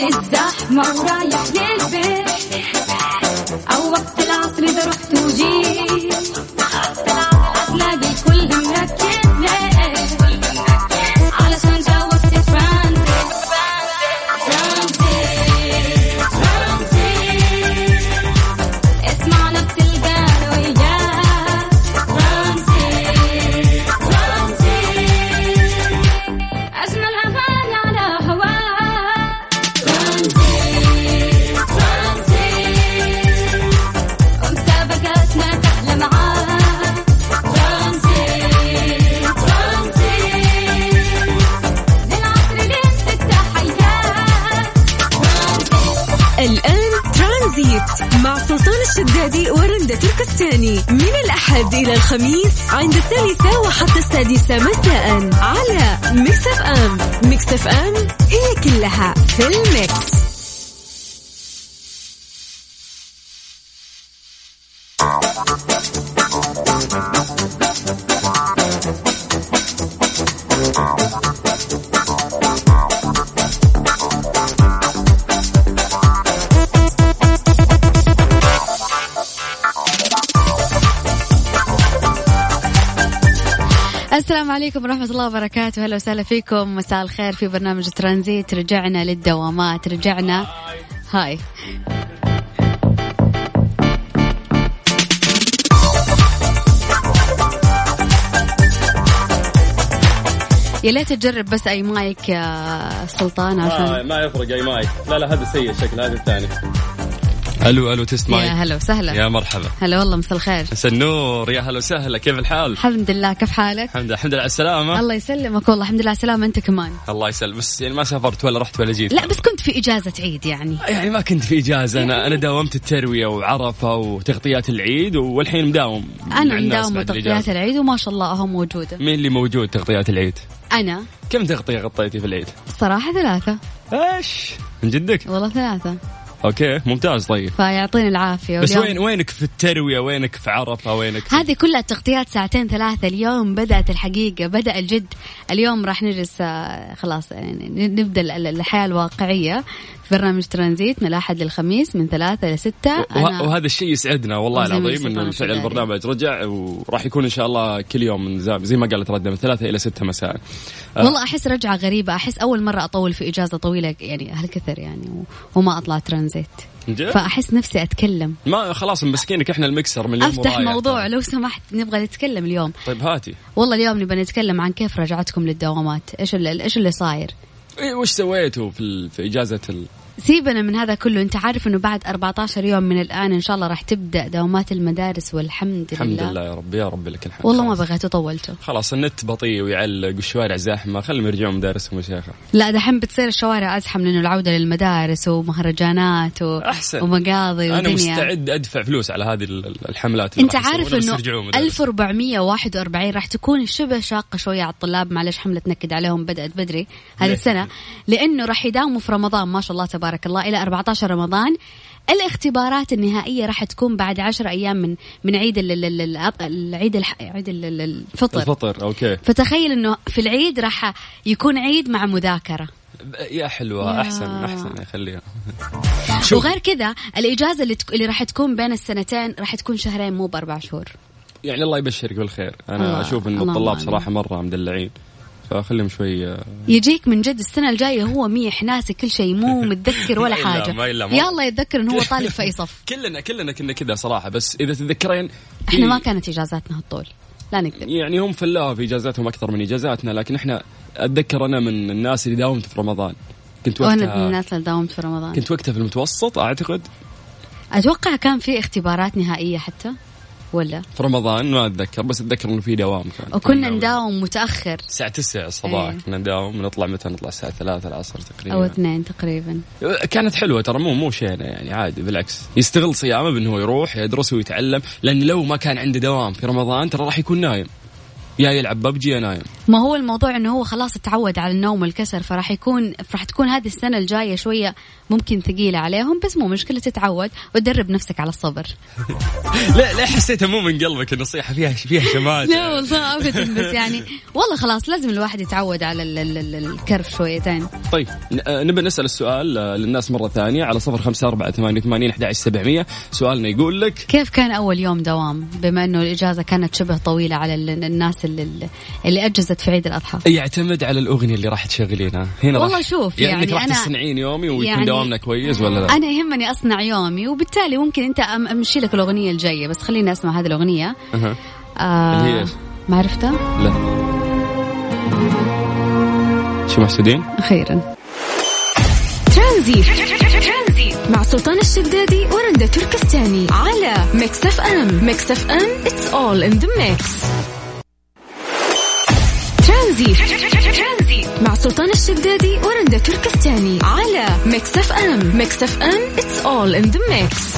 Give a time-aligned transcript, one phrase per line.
[0.00, 2.31] الزحمة ورايح للبيت.
[51.62, 56.98] الأحد إلى الخميس عند الثالثة وحتى السادسة مساء على ميكس أف أم
[57.28, 57.94] ميكس أف أم
[58.30, 60.12] هي كلها في الميكس.
[84.32, 85.84] السلام عليكم ورحمة الله وبركاته.
[85.84, 86.74] هلا وسهلا فيكم.
[86.74, 88.54] مساء الخير في برنامج ترانزيت.
[88.54, 89.88] رجعنا للدوامات.
[89.88, 90.46] رجعنا.
[91.10, 91.38] هاي.
[100.84, 104.88] يا ليت تجرب بس أي مايك يا سلطان ما, عشان ما يفرق أي مايك.
[105.08, 106.00] لا لا هذا سيء شكل.
[106.00, 106.48] هذا الثاني.
[107.66, 109.12] ألو ألو تست يا هلا وسهلا.
[109.12, 109.70] يا مرحبا.
[109.80, 110.66] هلا والله مساء الخير.
[110.72, 111.52] مساء النور.
[111.52, 112.18] يا هلا وسهلا.
[112.18, 113.32] كيف الحال؟ الحمد لله.
[113.32, 114.14] كيف حالك؟ الحمد لله.
[114.14, 115.00] الحمد لله على السلامة.
[115.00, 115.82] الله يسلمك والله.
[115.82, 116.46] الحمد لله على السلامة.
[116.46, 116.92] أنت كمان.
[117.08, 117.58] الله يسلم.
[117.58, 119.12] بس يعني ما سافرت ولا رحت ولا جيت.
[119.12, 120.78] لا بس كنت في إجازة عيد يعني.
[120.88, 122.02] يعني ما كنت في إجازة.
[122.02, 127.48] أنا أنا داومت التروية وعرفة وتغطيات العيد والحين مداوم الناس مداومة تغطيات.
[127.48, 128.96] العيد وما شاء الله أهو موجودة.
[128.96, 130.38] مين اللي موجود تغطيات العيد؟
[130.72, 131.02] أنا.
[131.30, 133.58] كم تغطية غطيتي في العيد؟ الصراحة ثلاثة.
[133.92, 134.50] إيش؟
[134.82, 135.96] من جدك؟ والله ثلاثة.
[136.44, 137.50] أوكي ممتاز طيب.
[137.50, 138.60] فيعطيني العافية.
[138.60, 141.36] بس وين وينك في التروية؟ وينك في عرفة؟ وينك في...
[141.36, 145.14] هذه كلها تغطيات ساعتين ثلاثة اليوم بدأت الحقيقة بدأ الجد.
[145.50, 149.64] اليوم راح نجلس آه، خلاص يعني نبدأ ال- الحياة الواقعية.
[150.01, 154.66] في برنامج ترانزيت من الأحد للخميس من ثلاثة إلى ستة وه- وهذا الشيء يسعدنا والله
[154.66, 155.52] العظيم فعلا الشدادي.
[155.52, 159.36] البرنامج رجع وراح يكون إن شاء الله كل يوم من زي, ما قالت رده من
[159.36, 160.40] ثلاثة إلى ستة مساء
[160.96, 161.04] آه.
[161.04, 165.24] والله أحس رجعة غريبة أحس أول مرة أطول في إجازة طويلة يعني هالكثر يعني و-
[165.58, 166.46] وما أطلع ترانزيت؟
[166.88, 171.08] فأحس نفسي أتكلم ما خلاص مسكينك إحنا المكسر من اليوم أفتح ورايح موضوع ترى.
[171.08, 176.02] لو سمحت نبغى نتكلم اليوم طيب هاتي والله اليوم نبغى نتكلم عن كيف رجعتكم للدوامات
[176.20, 177.30] إيش اللي إيش اللي صاير
[178.00, 179.08] وش سويتوا في.
[179.08, 179.84] في إجازة ال...
[180.18, 181.22] سيبنا من هذا كله.
[181.22, 185.34] انت عارف انه بعد 14 يوم من الآن إن شاء الله راح تبدأ دوامات المدارس
[185.34, 187.46] والحمد الحمد لله لله يا رب يا رب لك الحمد.
[187.46, 187.74] والله ما.
[187.74, 191.00] بغيت طولته خلاص النت بطيء ويعلق والشوارع زحمة.
[191.00, 192.32] خليهم يرجعون مدارسهم يا شيخة.
[192.52, 196.58] لا دحين بتصير الشوارع أزحم لأنه العودة للمدارس ومهرجانات و...
[196.58, 197.02] أحسن.
[197.02, 200.38] ومقاضي أنا ودنيا مستعد أدفع فلوس على هذه ال- الحملات.
[200.38, 201.64] انت عارف إنه يرجعون مدارس.
[201.80, 205.12] 1441 راح تكون شبه شاقة شوية على الطلاب.
[205.12, 206.86] معلش حملة نكد عليهم بدأت بدري
[207.16, 207.68] هذه؟ السنة.
[208.08, 209.48] لأنه راح يداوموا في رمضان.
[209.48, 211.56] ما شاء الله تبارك الله إلى 14 رمضان.
[212.10, 217.48] الاختبارات النهائية راح تكون بعد 10 أيام من من عيد ال- ال- ال- العيد عيد
[217.48, 218.40] ال- ال- الفطر.
[218.40, 219.16] الفطر أوكي.
[219.16, 220.94] فتخيل إنه في العيد راح
[221.26, 222.68] يكون عيد مع مذاكرة.
[223.30, 224.00] يا حلوة يا.
[224.00, 225.20] أحسن يخليها
[226.22, 226.44] شوف.
[226.44, 227.92] وغير كذا الإجازة اللي, تك...
[227.94, 230.84] اللي راح تكون بين السنتين راح تكون شهرين مو بأربع شهور.
[231.44, 232.56] يعني الله يبشرك بالخير.
[232.70, 233.86] الله- أشوف إن اللهم الطلاب آمين.
[233.86, 234.90] صراحة مرة مدلعين
[235.52, 240.20] فخليهم شوي آه، يجيك من جد السنة الجاية هو ميح ناسي كل شيء مو متذكر
[240.20, 240.72] ولا ما إلا- حاجة.
[240.72, 241.14] ما إلا مرة.
[241.14, 242.82] يلا يتذكر انه هو طالب في أي صف.
[242.88, 245.28] كلنا كلنا كنا كذا صراحة بس إذا تتذكرين
[245.68, 247.06] إحنا ما كانت إجازاتنا هالطول.
[247.52, 250.62] لا نكذب يعني هم فلاوا في إجازاتهم أكثر من إجازاتنا لكن إحنا
[250.96, 253.14] أتذكر أنا من الناس اللي داومت في رمضان.
[253.66, 255.34] كنت وأنا من وقتها الناس اللي داومت في رمضان.
[255.34, 256.80] كنت وقتها في المتوسط أعتقد.
[257.72, 259.92] أتوقع كان في اختبارات نهائية حتى.
[260.54, 263.26] ولا؟ في رمضان ما أتذكر بس أتذكر إنه في دوام كان.
[263.34, 264.76] وكنا كنا نداوم متأخر.
[264.88, 265.98] الساعة 9 الصباح إيه.
[266.06, 268.56] كنا نداوم نطلع متى؟ نطلع الساعة 3 العصر تقريبا.
[268.56, 269.60] أو اثنين تقريبا.
[270.10, 272.42] كانت حلوة ترى مو مو شينة يعني عادي بالعكس.
[272.56, 277.04] يستغل صيامه بأنه يروح يدرس ويتعلم لأن لو ما كان عنده دوام في رمضان ترى
[277.04, 277.66] راح يكون نايم.
[278.38, 279.42] يا يلعب ببجي يا نايم.
[279.68, 283.66] ما هو الموضوع إنه هو خلاص تعود على النوم والكسر فراح يكون راح تكون هذه
[283.66, 284.74] السنة الجاية شوية
[285.12, 288.66] ممكن ثقيله عليهم بس مو مشكلة تتعود وتدرب نفسك على الصبر.
[289.76, 294.02] لا لا حسيتها مو من قلبك النصيحة فيها فيها شمال لا والله ابدا بس يعني
[294.34, 297.66] والله خلاص لازم الواحد يتعود على ال- ال- ال- الكرف شويتين.
[297.92, 298.08] طيب
[298.46, 302.32] آه، نبي نسأل السؤال آه، للناس مرة ثانية على صفر خمسة أربعة ثمانية وثمانين أحد
[302.32, 302.86] سبعمية.
[303.10, 307.54] سؤالنا يقول لك كيف كان أول يوم دوام؟ بما إنه الإجازة كانت شبه طويلة على
[307.54, 308.68] ال- الناس اللي,
[309.06, 310.18] اللي أجزت في عيد الأضحى.
[310.26, 312.28] يعتمد على الأغنية اللي راح تشغلينها.
[312.42, 315.96] هنا والله شوف يعني, يعني راح أنا- تصنعين يومي ويكون يعني دوامنا كويس ولا لا؟
[315.96, 320.46] أنا يهمني أصنع يومي وبالتالي ممكن أنت أمشي لك الأغنية الجاية بس خليني أسمع هذه
[320.46, 320.96] الأغنية.
[321.14, 321.36] أها.
[321.78, 322.44] آه اللي هي؟
[322.88, 323.32] ما عرفتها؟
[323.62, 323.72] لا.
[326.68, 327.94] شو محسودين؟ أخيرا
[329.36, 329.86] ترانزيت.
[331.10, 335.04] مع سلطان الشدادي ورندا تركستاني على ميكس أف أم.
[335.04, 337.02] ميكس أف أم it's all in the mix.
[339.66, 340.51] ترانزيت.
[341.42, 346.90] مع سلطان الشدادي ورندا تركستاني على ميكس اف ام ميكس اف ام it's all in
[346.92, 347.56] the mix.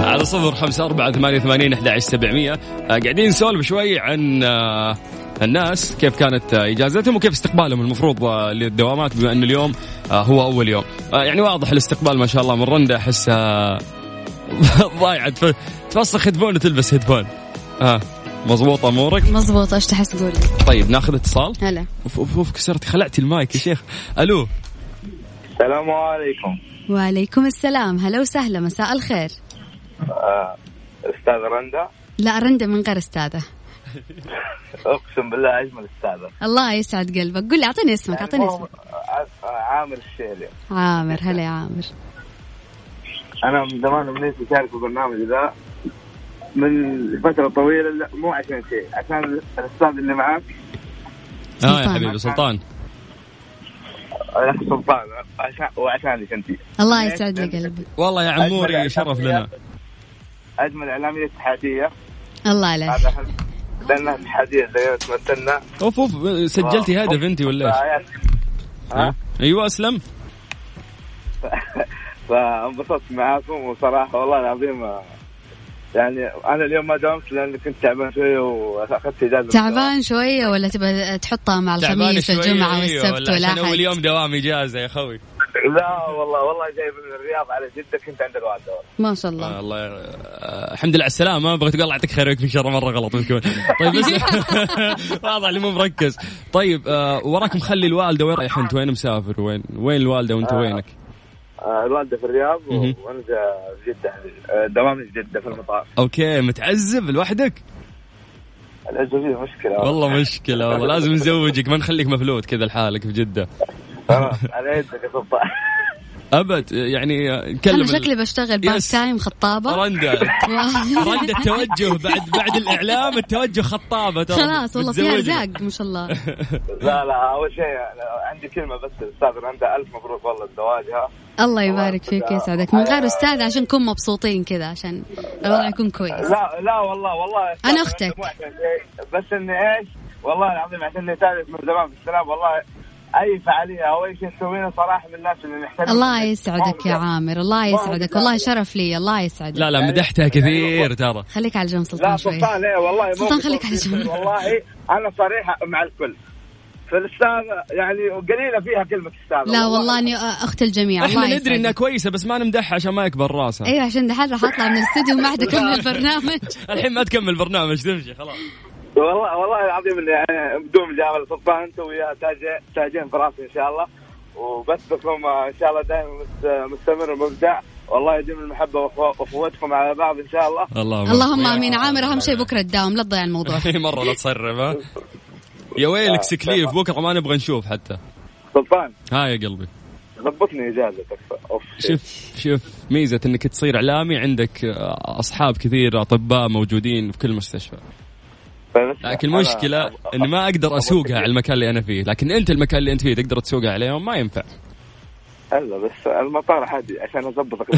[0.00, 2.52] على صفر خمسة أربعة ثمانية وثمانين أحد سبعمية.
[2.52, 2.58] آه،
[2.88, 4.96] قاعدين نسولف شوي عن آه،
[5.42, 7.80] الناس كيف كانت آه، إجازتهم وكيف استقبالهم.
[7.80, 9.72] المفروض للدوامات بما أنه اليوم
[10.10, 10.84] هو أول يوم.
[11.12, 13.78] يعني واضح الاستقبال ما شاء الله من رندا أحسها
[15.00, 15.54] ضايعة تف-
[15.90, 17.26] تفسخ هيدفون وتلبس هيدفون.
[17.80, 18.00] آه.
[18.46, 20.32] مضبوط أمورك؟ مزبوط إيش تحس قول
[20.66, 21.86] طيب ناخذ اتصال؟ هلا.
[22.04, 23.82] أوف أوف أوف كسرت خلعتي المايك يا شيخ.
[24.18, 24.46] ألو.
[25.52, 26.58] السلام عليكم.
[26.90, 27.98] وعليكم السلام.
[27.98, 29.28] هلا وسهلا مساء الخير.
[30.10, 30.56] آه،
[31.04, 31.88] أستاذ رندا.
[32.18, 33.42] لا رندا من غير أستاذة.
[34.86, 36.30] أقسم بالله أجمل أستاذة.
[36.42, 37.50] الله يسعد قلبك.
[37.50, 38.68] قول لي أعطيني اسمك أعطيني اسمك.
[39.44, 40.48] عامر الشيلي.
[40.70, 41.84] عامر هلا يا عامر.
[43.44, 45.54] أنا من زمان امنيتي اشارك في البرنامج ذا
[46.56, 50.42] من فترة طويلة لا مو عشان شيء عشان الأستاذ اللي معاك.
[51.64, 51.88] آه يا.
[51.88, 52.58] حبيبي سلطان.
[54.36, 55.06] الاخ سلطان
[55.38, 56.46] عشان وعشانك أنت.
[56.80, 57.84] الله يسعد لي قلبي.
[57.96, 59.48] والله يا عموري شرف لنا.
[60.58, 61.90] أجمل إعلامية اتحادية.
[62.46, 62.90] الله عليك
[63.88, 66.10] لأنها اتحادية زي تمثلنا أوف أوف
[66.50, 68.06] سجلتي هدف أنت ولا إيش؟
[68.92, 70.00] ها أيوه أسلم.
[72.28, 74.86] فانبسطت معاكم وصراحة والله العظيم
[75.94, 79.48] يعني أنا اليوم ما داومت لاني كنت تعبان شوية وأخذت إجازة.
[79.48, 84.00] تعبان شوية ولا تبغى تحطها مع الخميس والجمعة أيوة، والسبت ولا عشان أول والاحد يوم
[84.00, 85.20] دوام إجازة يا أخوي.
[85.76, 88.72] لا والله والله جاي من الرياض على جدة كنت عند الوالده.
[88.98, 89.46] ما شاء الله.
[89.46, 92.90] آه الله آه الحمد لله على السلامة أبغى تقول الله يعطيك خير ويكفيك شر مرة
[92.90, 93.40] غلط بتكون
[93.80, 94.06] طيب بس
[95.24, 96.16] واضح اللي مو مركز.
[96.52, 100.56] طيب آه وراك مخلي الوالدة وين؟ رايح أنت؟ وين مسافر؟ وين وين الوالدة وأنت آه.
[100.58, 100.84] وينك؟
[101.66, 102.60] الوالده في الرياض.
[102.68, 103.22] وأنا
[103.84, 104.12] في جدة.
[104.50, 105.86] آه، دوامي في جدة في المطار.
[105.98, 107.52] okay متعذب لوحدك؟
[108.90, 109.78] العزوبية مشكلة.
[109.80, 113.48] والله مشكلة والله لازم نزوجك ما نخليك مفلوت كذا لحالك في جدة.
[114.08, 115.40] خلاص على يدك يا سلطان
[116.32, 119.74] أبد يعني نكلم أنا شكلي بشتغل part time خطابة.
[119.84, 120.12] رندا
[121.06, 124.36] رندا التوجه بعد بعد الإعلام التوجه خطابة ترى.
[124.36, 125.12] خلاص والله فيها.
[125.12, 126.06] ارزاق ما شاء الله.
[126.86, 131.08] لا لا أول شيء أنا عندي كلمة بس الاستاذ رندا ألف مبروك والله زواجها
[131.40, 132.74] الله يبارك فيك يسعدك.
[132.74, 135.02] من غير أستاذ عشان نكون مبسوطين كذا عشان
[135.44, 136.12] الوضع يكون كويس.
[136.30, 137.54] لا لا والله والله.
[137.64, 139.88] عشان شيء، بس إني إيش
[140.22, 142.62] والله العظيم عشان إني تعرف من زمان في السلام والله
[143.22, 147.36] أي فعالية أو اي شيء تسوينه صراحة من الناس اللي نحترم الله يسعدك يا عامر
[147.36, 148.16] الله يسعدك.
[148.16, 149.58] والله شرف لي الله يسعدك.
[149.58, 151.22] لا لا مدحتها كثير ترى.
[151.34, 152.40] خليك على جنب لا سلطان شوي.
[152.40, 154.06] سلطان إيه والله سلطان خليك على جنب.
[154.06, 156.16] والله أنا صريحة مع الكل.
[156.90, 161.72] فالاستاذ يعني قليلة فيها كلمة أستاذ لا والله إني أخت الجميع الله إحنا ندري إنها
[161.72, 163.66] كويسة بس ما نمدحها عشان ما يكبر راسها.
[163.66, 166.38] أيوه عشان دحين راح اطلع من الاستوديو وما عاد اكمل البرنامج.
[166.70, 168.36] الحين ما تكمل برنامج تمشي خلاص.
[168.96, 172.36] والله والله العظيم إني يعني بدون مجاملة سلطان أنت ويا تاج
[172.74, 173.86] تاجين في راسي إن شاء الله.
[174.36, 177.60] وبثكم إن شاء الله دائما مست- مستمر ومبدع.
[177.88, 180.66] والله يديم المحبة وأخوتكم على بعض إن شاء الله.
[180.82, 181.74] اللهم اللهم آمين.
[181.74, 183.54] عامر أهم شيء بكرة تداوم لا تضيع الموضوع.
[183.86, 184.76] مرة لا تصرف ها.
[185.78, 187.96] يا ويلك سكليف بكره ما نبغى نشوف حتى.
[188.54, 188.92] سلطان.
[189.12, 189.66] ها يا قلبي.
[190.22, 191.18] ضبطني إجازتك.
[191.50, 191.62] أوف.
[191.78, 192.60] شوف شوف
[192.90, 197.76] ميزة إنك تصير إعلامي عندك آه، أصحاب كثير أطباء موجودين في كل مستشفى.
[199.04, 202.78] لكن أنا- المشكلة إني ما أقدر أسوقها على المكان اللي أنا فيه لكن أنت المكان
[202.78, 204.42] اللي أنت فيه تقدر تسوقها عليهم ما ينفع.
[205.52, 207.74] الا بس المطار عادي عشان اضبطك.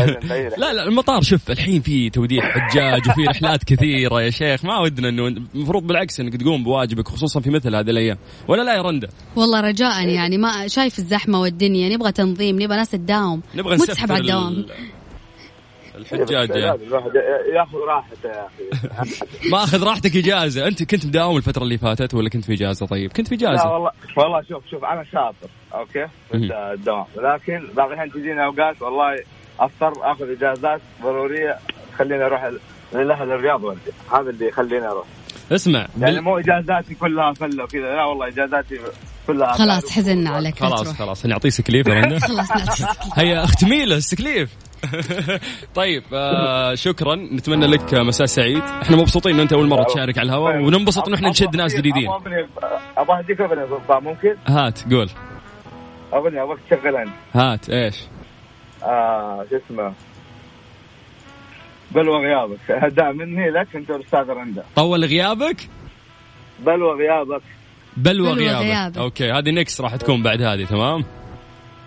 [0.58, 5.08] لا لا المطار شوف الحين في توديع حجاج وفي رحلات كثيرة يا شيخ ما ودنا
[5.08, 8.16] إنه المفروض بالعكس إنك تقوم بواجبك خصوصا في مثل هذه الأيام.
[8.48, 12.90] ولا لا يا رندا؟ والله رجاء يعني ما شايف الزحمة والدنيا نبغى تنظيم نبغى ناس
[12.90, 13.42] تداوم.
[13.54, 14.66] نبغى تسحب على ال- الدوام
[15.98, 16.50] الحجاج.
[16.50, 16.84] يعني.
[16.86, 17.10] الواحد
[17.54, 19.10] ياخذ راحته يا أخي.
[19.52, 20.66] ما أخذ راحتك إجازة.
[20.68, 23.70] أنت كنت مداوم الفترة اللي فاتت ولا كنت في إجازة طيب؟ كنت في لا إجازة.
[23.70, 26.36] والله والله شوف شوف أنا شاطر أوكي؟ في.
[26.74, 29.16] الدوام لكن بعض الاحيان تجيني أوقات والله
[29.60, 31.58] أضطر آخذ إجازات ضرورية
[31.94, 32.60] تخليني أروح ال-
[32.94, 33.80] للاهل الرياض وارجع
[34.12, 35.06] هذا اللي يخليني أروح.
[35.52, 36.22] اسمع يعني بال...
[36.24, 37.80] مو إجازاتي كلها فله وكذا.
[37.94, 38.78] لا والله إجازاتي
[39.26, 39.90] كلها خلاص.
[39.90, 40.88] حزنا عليك لا خلاص.
[40.92, 41.88] خلاص نعطيه sick leave
[42.22, 42.82] خلاص.
[43.18, 44.50] هيا اختمي له ال sick leave
[45.74, 47.14] طيب آه شكرا.
[47.14, 48.62] نتمنى لك مساء سعيد.
[48.62, 52.08] إحنا مبسوطين إن أنت أول مرة تشارك على الهواء وننبسط انه إحنا نشد ناس جديدين.
[52.96, 53.66] أبغى اديك اغنيه
[54.00, 55.10] ممكن؟ هات قول.
[56.14, 57.12] اغنيه ابغاك تشغلها أنت.
[57.34, 57.96] هات إيش؟
[58.82, 59.92] آه شو اسمه؟
[61.90, 62.70] بلوى غيابك.
[62.84, 64.64] هداء مني لك أنت والاستاذ رندا.
[64.76, 65.56] طول غيابك؟
[66.60, 67.42] بلوى غيابك.
[67.96, 68.62] بلوى, بلوى غيابك.
[68.62, 68.98] غيابك.
[68.98, 71.04] okay هذه next راح تكون بعد هذه تمام؟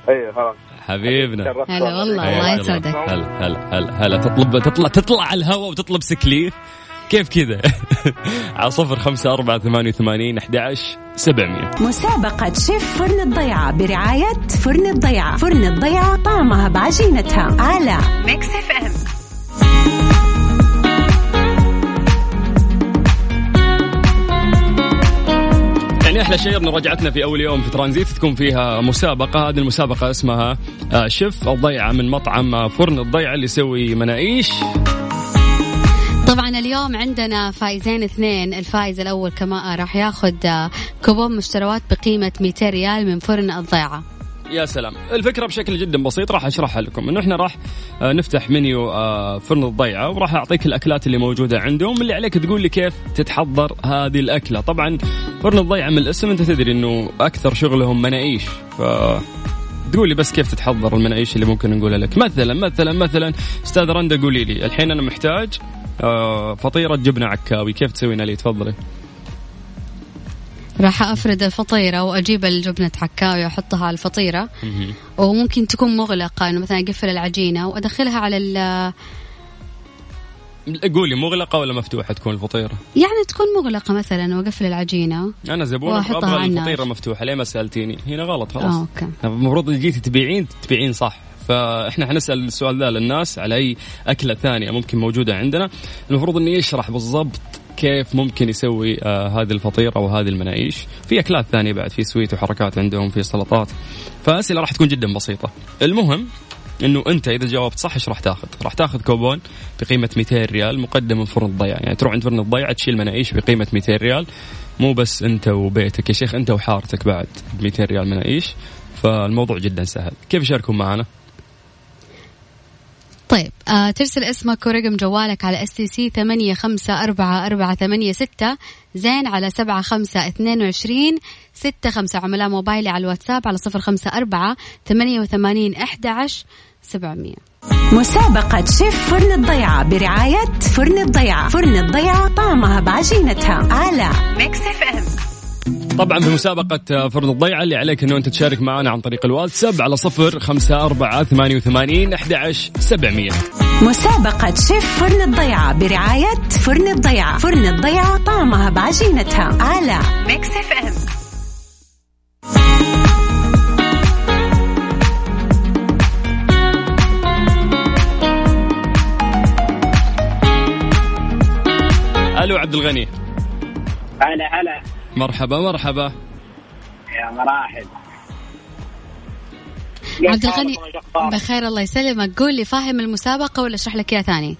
[0.09, 0.55] اي خلاص.
[0.87, 1.43] حبيبنا.
[1.69, 2.29] هلا والله.
[2.29, 2.55] الله.
[2.59, 2.87] يسعدك.
[2.87, 4.17] هلا هلا هلا هلا.
[4.17, 6.53] تطلب تطلع تطلع على الهواء وتطلب سكليف
[7.09, 7.61] كيف كذا؟
[8.59, 11.71] على صفر خمسة أربعة ثمانية وثمانين أحد عشر سبعمية.
[11.81, 14.33] مسابقة شيف فرن الضيعة برعاية
[14.63, 15.37] فرن الضيعة.
[15.37, 17.61] فرن الضيعة طعمها بعجينتها.
[17.61, 19.10] على ميكس إف إم.
[26.37, 29.49] شيء أن رجعتنا في أول يوم في ترانزيت تكون فيها مسابقة.
[29.49, 30.57] هذه المسابقة اسمها
[30.91, 34.49] آه، شيف الضيعة من مطعم آه، فرن الضيعة اللي يسوي مناقيش.
[36.27, 38.53] طبعا اليوم عندنا فايزين اثنين.
[38.53, 40.69] الفايز الأول كمان راح ياخذ آه،
[41.05, 44.03] كوبون مشتريات بقيمة 200 ريال من فرن الضيعة.
[44.51, 44.93] يا سلام.
[45.11, 47.09] الفكرة بشكل جدا بسيط راح أشرحها لكم.
[47.09, 47.57] إنه إحنا راح
[48.01, 52.61] آه، نفتح منيو آه، فرن الضيعة وراح أعطيك الأكلات اللي موجودة عندهم اللي عليك تقول
[52.61, 54.61] لي كيف تتحضر هذه الأكلة.
[54.61, 54.97] طبعا
[55.43, 58.43] فرن الضيعة من الاسم أنت تدري إنه أكثر شغلهم مناقيش.
[58.77, 58.81] ف
[59.93, 62.17] تقول لي بس كيف تتحضر المناقيش اللي ممكن نقولها لك.
[62.17, 65.49] مثلا مثلا مثلا أستاذ رندا قولي لي الحين أنا محتاج
[66.03, 67.73] آه، فطيرة جبنة عكاوي.
[67.73, 68.73] كيف تسوينا لي؟ تفضلي.
[70.79, 74.49] راح أفرد الفطيره وأجيب الجبنة عكاوي وأحطها على الفطيرة.
[75.17, 78.93] وممكن تكون مغلقة إنه مثلا أقفل العجينة وأدخلها على ال-
[80.95, 86.17] قولي مغلقة ولا مفتوحة تكون الفطيرة؟ يعني تكون مغلقة مثلا وأقفل العجينة أنا زبون وأحطها
[86.35, 86.45] أبغى.
[86.45, 88.65] الفطيرة مفتوحة ليه ما سألتيني؟ هنا غلط خلاص.
[88.75, 89.07] آه، okay.
[89.23, 91.19] المفروض إن جيتي تبيعين تبيعين صح.
[91.47, 95.69] فإحنا حنسأل السؤال ذا للناس على أي أكلة ثانية ممكن موجودة عندنا.
[96.11, 97.39] المفروض إنه يشرح بالضبط
[97.81, 100.87] كيف ممكن يسوي آه هذه الفطيرة وهذه المناقيش.
[101.07, 103.67] في أكلات ثانية بعد في sweet وحركات عندهم في سلطات.
[104.23, 105.51] فأسئلة راح تكون جدا بسيطة.
[105.81, 106.27] المهم
[106.83, 109.41] إنه أنت إذا جاوبت صح إيش راح تاخذ؟ راح تاخذ كوبون
[109.81, 113.67] بقيمة 200 ريال مقدم من فرن الضيعه، يعني تروح عند فرن الضيعه تشيل مناقيش بقيمة
[113.73, 114.25] 200 ريال.
[114.79, 117.27] مو بس أنت وبيتك يا شيخ أنت وحارتك بعد
[117.59, 118.55] ب 200 ريال مناقيش.
[119.03, 121.05] فالموضوع جدا سهل، كيف يشاركون معنا؟
[123.31, 128.11] طيب آه ترسل اسمك ورقم جوالك على اس تي سي ثمانية خمسة أربعة أربعة ثمانية
[128.11, 128.57] ستة
[128.95, 131.17] زين على سبعة خمسة اثنين وعشرين
[131.53, 132.19] ستة خمسة.
[132.19, 136.45] عملاء موبايلي على الواتساب على صفر خمسة أربعة ثمانية وثمانين أحد عشر
[136.81, 137.35] سبعمية.
[137.91, 140.45] مسابقة شيف فرن الضيعة برعاية
[140.75, 141.49] فرن الضيعة.
[141.49, 143.73] فرن الضيعة طعمها بعجينتها.
[143.73, 145.10] على ميكس اف ام
[146.01, 149.95] طبعا في مسابقة فرن الضيعة اللي عليك إنه أنت تشارك معنا عن طريق الواتساب على
[149.97, 153.31] صفر خمسة أربعة ثمانية وثمانين أحد عشر سبعمية.
[153.81, 157.37] مسابقة شيف فرن الضيعة برعاية فرن الضيعة.
[157.37, 159.57] فرن الضيعة طعمها بعجينتها.
[159.63, 160.93] على ميكس اف ام
[172.43, 173.07] ألو عبد الغني.
[174.21, 174.90] هلا هلا.
[175.17, 176.11] مرحبا مرحبا.
[177.09, 177.85] يا مراحب.
[180.23, 180.75] عبد الغني
[181.31, 182.39] بخير الله يسلمك.
[182.39, 184.57] قول لي فاهم المسابقة ولا اشرح لك إياها ثاني؟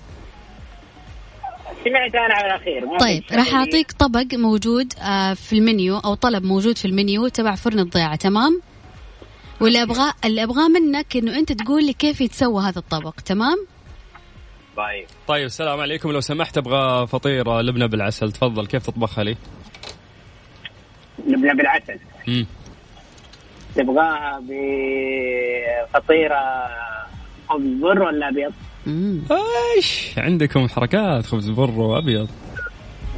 [1.86, 3.56] سمعت أنا على الاخير ما طيب راح شيء.
[3.56, 8.62] أعطيك طبق موجود آه في المنيو أو طلب موجود في المنيو تبع فرن الضيعة تمام؟
[9.62, 13.68] واللي أبغاه اللي أبغاه منك إنه أنت تقول لي كيف يتسوى هذا الطبق تمام؟
[14.78, 15.08] طيب.
[15.28, 16.12] طيب السلام عليكم.
[16.12, 18.32] لو سمحت أبغى فطيرة لبنة بالعسل.
[18.32, 19.38] تفضل كيف تطبخها لي؟
[21.28, 22.00] لبنه بالعسل.
[22.28, 22.46] مم.
[23.76, 24.42] تبغاها
[25.94, 26.40] بفطيرة
[27.50, 28.54] خبز بر ولا أبيض؟
[29.78, 32.30] إيش؟ عندكم حركات خبز بر وأبيض.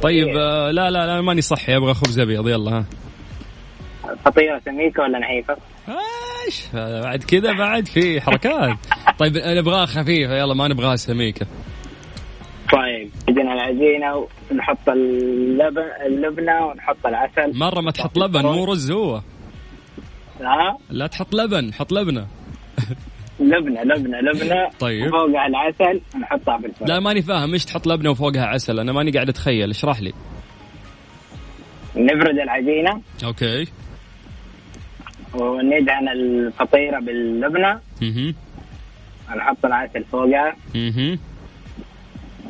[0.02, 2.84] طيب آه لا لا لا ماني صحي أبغى خبز أبيض يلا ها.
[4.24, 5.56] فطيرة سميكة ولا نحيفة؟
[6.46, 8.76] إيش؟ بعد كذا بعد في حركات.
[9.18, 11.46] طيب نبغاها خفيفة يلا ما نبغاها سميكة.
[12.72, 13.10] طيب.
[13.34, 17.58] عندنا العجينه ونحط اللبن اللبنة ونحط العسل.
[17.58, 19.20] مرة ما تحط لبن مو رز هو.
[20.40, 22.26] ها؟ لا تحط لبن حط لبنة.
[23.40, 24.70] لبنة لبنة لبنة.
[24.80, 25.06] طيب.
[25.06, 26.88] وفوقها العسل ونحطها في الفرن.
[26.88, 30.12] لا ماني فاهم إيش تحط لبنة وفوقها عسل أنا ماني قاعد أتخيل اشرح لي.
[31.96, 33.66] نفرد العجينه okay.
[35.34, 37.80] وندهن الفطيرة باللبنة.
[38.02, 38.34] أها
[39.32, 40.56] ونحط العسل فوقها.
[40.76, 41.18] أها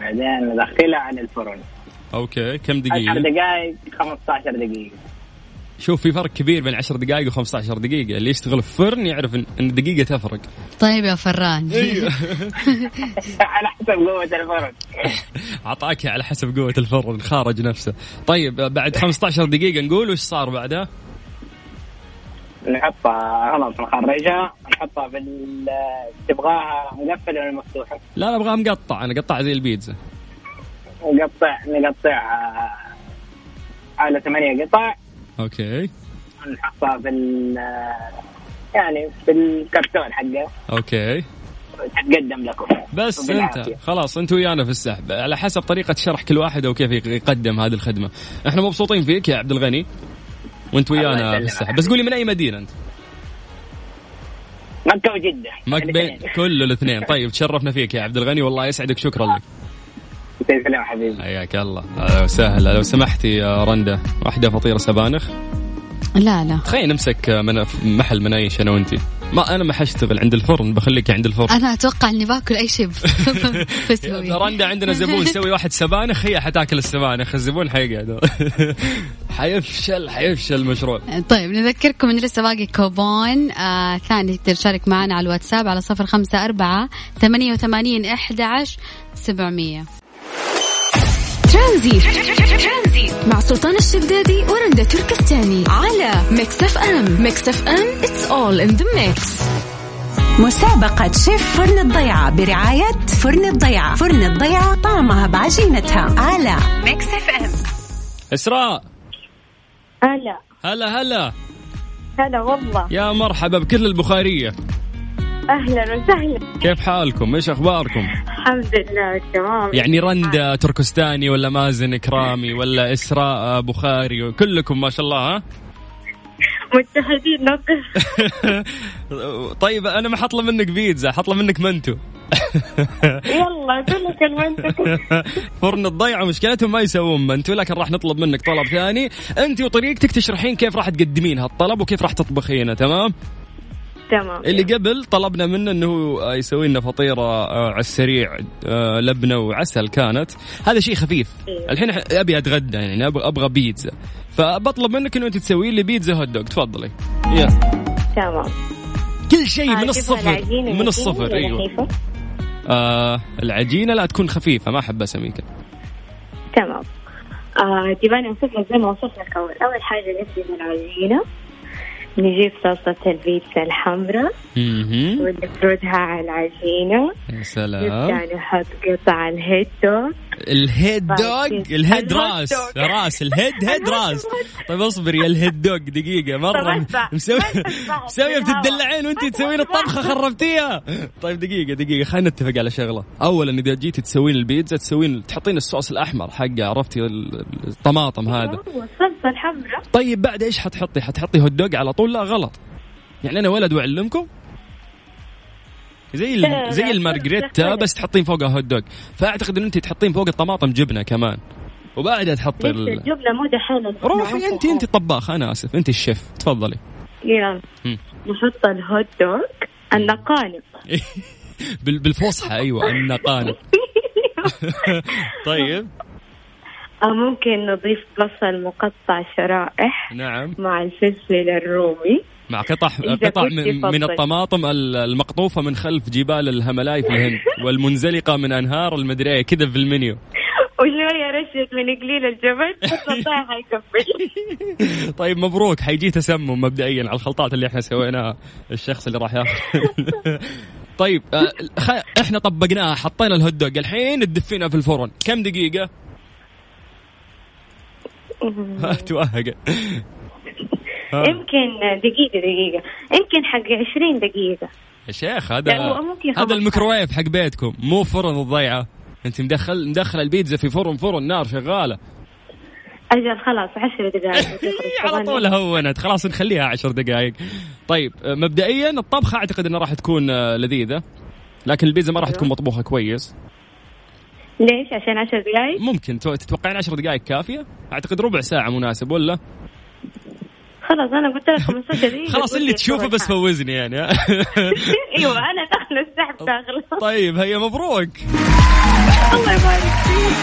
[0.00, 1.60] بعدين ندخلها على الفرن.
[2.14, 4.96] okay كم 10 دقيقه دقائق 15 دقيقة.
[5.78, 9.46] شوف في فرق كبير بين 10 دقائق و15 دقيقة، اللي يشتغل في فرن يعرف ان
[9.60, 10.40] إن الدقيقة تفرق.
[10.80, 11.70] طيب يا فران.
[13.40, 14.72] على حسب قوة الفرن.
[15.66, 17.94] أعطاك على حسب قوة الفرن خارج نفسه.
[18.26, 20.88] طيب بعد 15 دقيقة نقول وش صار بعدها؟
[22.68, 25.66] نحطها خلاص نخرجها نحطها في ال-
[26.28, 29.94] تبغاها مقفلة ولا مفتوحة؟ لا أنا ابغاه مقطع، أنا قطع زي البيتزا.
[31.04, 32.76] نقطع نقطعها
[33.98, 34.94] على ثمانية قطع
[35.40, 35.90] okay
[36.52, 37.54] نحطها في ال
[38.74, 41.24] يعني في الكرتون حقه okay
[41.78, 43.30] تقدم لكم بس.
[43.30, 47.72] أنت خلاص أنت ويانا في السحب على حسب طريقة شرح كل واحد وكيف يقدم هذه
[47.74, 48.10] الخدمة.
[48.48, 49.86] إحنا مبسوطين فيك يا عبد الغني.
[50.74, 51.30] وانت ويانا.
[51.30, 52.70] في السحب، بس قولي من أي مدينة أنت؟
[54.86, 56.18] مكة وجدة مك بين.
[56.36, 57.00] كل الاثنين.
[57.00, 58.42] طيب تشرفنا فيك يا عبد الغني.
[58.42, 58.98] والله يسعدك.
[58.98, 59.42] شكرا لك.
[60.48, 61.22] تسلم حبيبي.
[61.22, 61.84] حياك الله.
[61.98, 62.74] أهلا وسهلا.
[62.74, 65.30] لو سمحتي يا رندا واحدة فطيرة سبانخ.
[66.14, 66.58] لا لا.
[66.64, 68.94] تخيل نمسك من محل منايش أنا وانت
[69.34, 71.50] ما أنا ما حشتغل عند الفرن بخليك عند الفرن.
[71.50, 72.88] أنا أتوقع إني باكل أي شيء.
[73.90, 77.34] بسوي رندا عندنا زبون يسوي واحد سبانخ هي حتاكل السبانخ.
[77.34, 78.20] الزبون حيقعد.
[79.38, 81.00] حيفشل حيفشل المشروع.
[81.28, 83.50] طيب نذكركم إن لسه باقي كوبون.
[83.50, 86.88] آه ثاني تقدر تشارك معنا على الواتساب على صفر خمسة أربعة
[87.20, 88.76] ثمانية وثمانين إحدى عشر
[89.14, 89.84] سبعمية.
[91.54, 92.02] ترانزيت.
[93.32, 97.22] مع سلطان الشدادي ورندا تركستاني على ميكس اف ام.
[97.22, 99.42] ميكس اف ام it's all in the mix.
[100.40, 103.94] مسابقة شيف فرن الضيعة برعاية فرن الضيعة.
[103.94, 106.14] فرن الضيعة طعمها بعجينتها.
[106.20, 107.50] على ميكس اف ام.
[108.34, 108.84] إسراء.
[110.02, 110.38] هلا.
[110.64, 111.32] هلا هلا.
[112.18, 112.86] هلا والله.
[112.90, 114.54] يا مرحبا بكل البخارية.
[115.50, 116.38] أهلا وسهلا.
[116.60, 119.70] كيف حالكم؟ إيش أخباركم؟ الحمد لله تمام.
[119.74, 125.42] يعني رندا تركستاني ولا مازن كرامي ولا إسراء بخاري كلكم ما شاء الله ها؟
[126.74, 128.04] متحدين نقص
[129.64, 131.94] طيب أنا ما حطلب منك بيتزا حطلب منك منتو.
[133.24, 134.82] يلا كلك المنطق
[135.62, 139.10] فرن الضيعة مشكلتهم ما يسوون منتو لكن راح نطلب منك طلب ثاني.
[139.38, 143.14] أنت وطريقتك تشرحين كيف راح تقدمين هالطلب وكيف راح تطبخينه تمام؟
[144.10, 144.42] تمام.
[144.44, 150.30] اللي قبل طلبنا منه إنه يسوي لنا فطيرة آه، على السريع آه، لبنة وعسل كانت.
[150.66, 151.30] هذا شيء خفيف.
[151.48, 151.70] إيه.
[151.70, 153.90] الحين أبي أتغدى يعني أبغى أبغى بيتزا.
[154.30, 156.42] فبطلب منك إنه أنت تسوي لي بيتزا هوت دوغ.
[156.42, 156.90] تفضلي.
[157.36, 157.46] يا
[158.16, 158.46] تمام.
[159.30, 160.44] كل شيء من أجيبها الصفر.
[160.52, 161.88] من الصفر أيوه؟
[162.68, 165.44] آه العجينة لا تكون خفيفة ما احبها سميكه
[166.56, 166.82] تمام.
[167.62, 171.22] آه تبغاني اوصف لك زي ما اوصف لك أول اول حاجة نفرد العجينه
[172.18, 174.32] نجيب صلصة البيتزا الحمراء.
[175.20, 180.10] ونفردها على العجينة يا سلام نبدأ نحط قطع الهيت دوغ
[180.48, 182.86] الهيد دوغ بعدين الهيد راس دوغ.
[182.86, 184.26] راس الهيد هيد راس
[184.68, 186.86] طيب اصبري يا الهيد دوغ دقيقة مرة.
[187.12, 188.04] مسوي تسمع.
[188.04, 188.38] مسوية.
[188.38, 189.60] بتدلعين وانت تسوين.
[189.60, 190.82] الطبخة خربتيها
[191.22, 195.90] طيب دقيقة دقيقة خلينا نتفق على شغلة أولا إذا جيتي تسوين البيتزا تسوين تحطين الصوص
[195.90, 201.68] الأحمر حقه عرفتي ال- الطماطم هذا والصلصة الحمراء طيب بعد إيش حتحطي؟ حتحطي hot dog
[201.76, 202.60] على طول؟ لا غلط.
[203.24, 204.26] يعني أنا ولد وأعلمكم؟
[206.14, 206.42] زي.
[206.68, 207.74] زي المارجريتا.
[207.74, 208.80] بس تحطين فوقها hot dog،
[209.14, 211.36] فأعتقد إن انت تحطين فوق الطماطم جبنة كمان.
[211.96, 212.88] وبعدها تحطي لسه ال...
[212.88, 216.76] الجبنة مو دحين روحي انت انت الطباخ أنا آسف انت الشيف تفضلي.
[217.24, 217.60] يلا.
[218.26, 219.40] نحط ال hot dog
[219.94, 220.62] النقانق
[221.84, 221.98] بال...
[221.98, 223.56] بالفصحى أيوه النقانق.
[225.46, 225.88] طيب
[227.12, 230.54] ممكن نضيف بصل مقطع شرائح نعم.
[230.58, 232.20] مع الفلفل الرومي.
[232.50, 232.88] مع قطع
[233.22, 234.02] قطع من, من.
[234.02, 239.70] الطماطم ال- المقطوفة من خلف جبال الهملاي في الهند والمنزلقة من أنهار المدري إيه، كذا
[239.70, 240.16] في المنيو.
[240.80, 242.74] وشوية رشة من قليل الجبل.
[243.48, 245.80] حيكفي طيب مبروك.
[245.80, 248.36] حيجي تسمم مبدئيا على الخلطات اللي إحنا سويناها
[248.72, 249.58] الشخص اللي راح ياخذ
[250.98, 251.52] طيب آه،
[252.20, 253.70] إحنا طبقناها حطينا ال hot dog.
[253.78, 255.10] الحين تدفينها في الفرن.
[255.26, 255.88] كم دقيقة؟
[259.08, 259.44] توهق.
[261.14, 262.82] يمكن دقيقة دقيقة.
[263.12, 264.68] يمكن حق 20 دقيقة.
[265.06, 266.54] يا شيخ هذا هذا 15.
[266.54, 268.86] الميكروويف حق بيتكم مو فرن الضيعة.
[269.26, 271.98] انت مدخل مدخل البيتزا في فرن فرن نار شغالة.
[273.12, 274.60] أجل خلاص 10 دقائق.
[275.04, 275.98] على طول هونت.
[275.98, 277.32] خلاص نخليها عشر دقائق.
[277.88, 281.02] طيب مبدئيا الطبخة أعتقد إنها راح تكون آه، لذيذة.
[281.66, 283.34] لكن البيتزا ما راح تكون مطبوخة كويس.
[284.60, 289.38] ليش؟ عشان 10 دقائق ممكن تو- تتوقعين عشر دقائق كافية؟ أعتقد ربع ساعة مناسب ولا؟
[290.88, 292.32] خلاص أنا قلت لك 15 دقيقة.
[292.32, 293.96] خلاص اللي لي تشوفه بس فوزني يعني.
[295.18, 298.08] أيوة أنا داخلة السحب داخلة طيب هيا مبروك.
[299.32, 300.34] الله يبارك فيك.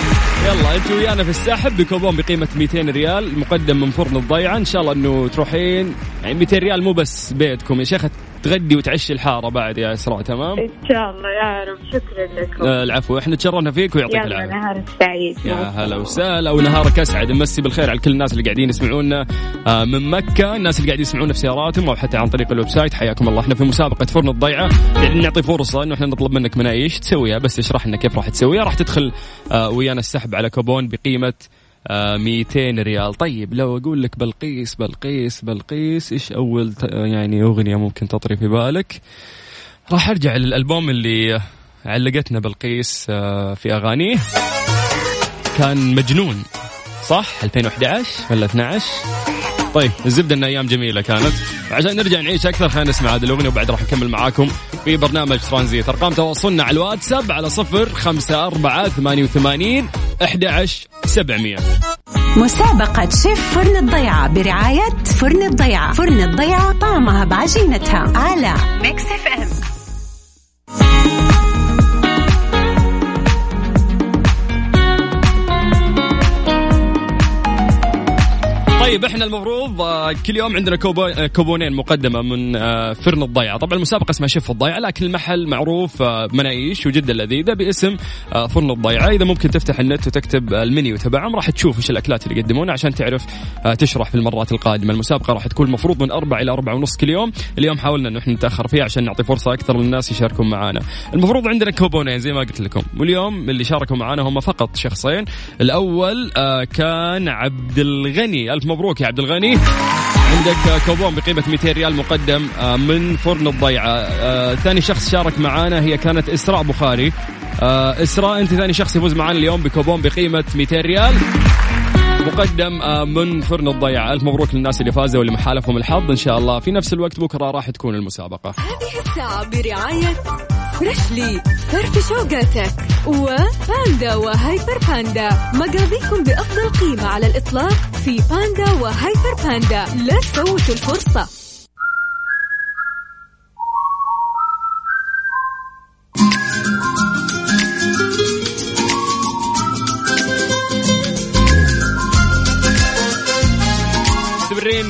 [0.48, 4.58] يلا انت ويانا في الساحب بكوبون بقيمة 200 ريال مقدم من فرن الضيعة.
[4.58, 5.96] إن شاء الله إنه تروحين.
[6.24, 8.10] يعني 200 ريال مو بس بيتكم يا شيخة.
[8.44, 11.78] تغدي وتعشي الحارة بعد يا إسراء تمام؟ إن شاء الله يا رب.
[11.94, 12.64] شكرا لكم.
[12.64, 13.18] آه العفو.
[13.18, 14.56] إحنا تشرفنا فيك ويعطيك يلا العافية.
[14.56, 15.38] نهار سعيد.
[15.46, 19.26] يا هلا وسهلا ونهارك اسعد نمسي بالخير على كل الناس اللي قاعدين يسمعونا
[19.68, 20.56] آه، من مكة.
[20.56, 22.94] الناس اللي قاعدين يسمعونا في سياراتهم أو حتى عن طريق ال website.
[22.94, 23.40] حياكم الله.
[23.40, 24.70] إحنا في مسابقة فرن الضيعة.
[24.96, 27.38] قاعدين نعطي فرصة إنه إحنا نطلب منك منايش تسويها.
[27.38, 28.64] بس اشرح لنا كيف راح تسويها.
[28.64, 29.12] راح تدخل
[29.52, 31.34] آه، ويانا السحب على كوبون بقيمة
[31.90, 33.14] 200 ريال.
[33.14, 39.02] طيب لو أقول لك بلقيس بلقيس بلقيس إيش أول يعني أغنية ممكن تطري في بالك؟
[39.92, 41.42] راح أرجع للألبوم اللي آه،
[41.86, 44.18] علقتنا بلقيس آه، في أغانيه.
[45.58, 46.44] كان مجنون
[47.08, 48.86] صح؟ 2011 ولا 12
[49.74, 51.34] طيب الزبدة إن أيام جميلة كانت.
[51.72, 54.48] عشان نرجع نعيش أكثر خلينا نسمع هذه الأغنية وبعد راح نكمل معاكم
[54.86, 55.90] في برنامج ترانزيت.
[55.90, 59.90] أرقام تواصلنا على الواتساب على صفر خمسة أربعة ثمانية وثمانين
[61.12, 61.58] أحد عشر سبعمية.
[62.38, 65.94] مسابقة شيف فرن الضيعة برعاية فرن الضيعة.
[65.94, 68.14] فرن الضيعة طعمها بعجينتها.
[68.16, 69.41] على Mix FM
[78.92, 83.74] طيب إحنا المفروض آه، كل يوم عندنا آه، كوبونين مقدمة من آه، فرن الضيعه، طبعا
[83.74, 86.02] المسابقة اسمها شيف الضيعه لكن المحل معروف
[86.34, 87.98] مناقيش وجدا لذيذة باسم
[88.50, 92.74] فرن الضيعه، إذا ممكن تفتح النت وتكتب المنيو تبعهم راح تشوف إيش الأكلات اللي يقدمونها
[92.74, 93.26] عشان تعرف
[93.78, 97.32] تشرح في المرات القادمة، المسابقة راح تكون المفروض من أربعة إلى أربعة ونص كل يوم،
[97.58, 100.80] اليوم حاولنا انه إحنا نتأخر فيها عشان نعطي فرصة أكثر للناس يشاركون معنا.
[101.14, 105.26] المفروض عندنا كوبونين زي ما قلت لكم، واليوم اللي شاركوا معنا هم فقط شخصين،
[105.62, 106.32] الأول
[106.74, 109.58] كان عبد الغني، ألف مبروك يا عبد الغني.
[110.38, 113.88] عندك كوبون بقيمة 200 ريال مقدم آه، من فرن الضيعة.
[113.88, 117.14] آه، ثاني شخص شارك معانا هي كانت إسراء بخاري.
[117.62, 121.16] آه، إسراء أنت ثاني شخص يفوز معانا اليوم بكوبون بقيمة 200 ريال.
[122.26, 122.72] مقدم
[123.14, 124.14] من فرن الضيعة.
[124.14, 126.10] ألف مبروك للناس اللي فازوا واللي محالفهم الحظ.
[126.10, 128.54] إن شاء الله في نفس الوقت بكرة راح تكون المسابقة.
[128.58, 130.16] هذه الساعة برعاية
[130.82, 131.42] Freshly
[131.72, 132.74] فرف شوقاتك
[133.08, 135.30] وباندا وهيبر باندا.
[135.54, 139.86] مقاضيكم بأفضل قيمة على الإطلاق في باندا وهيبر باندا.
[140.04, 141.41] لا تفوتوا الفرصة.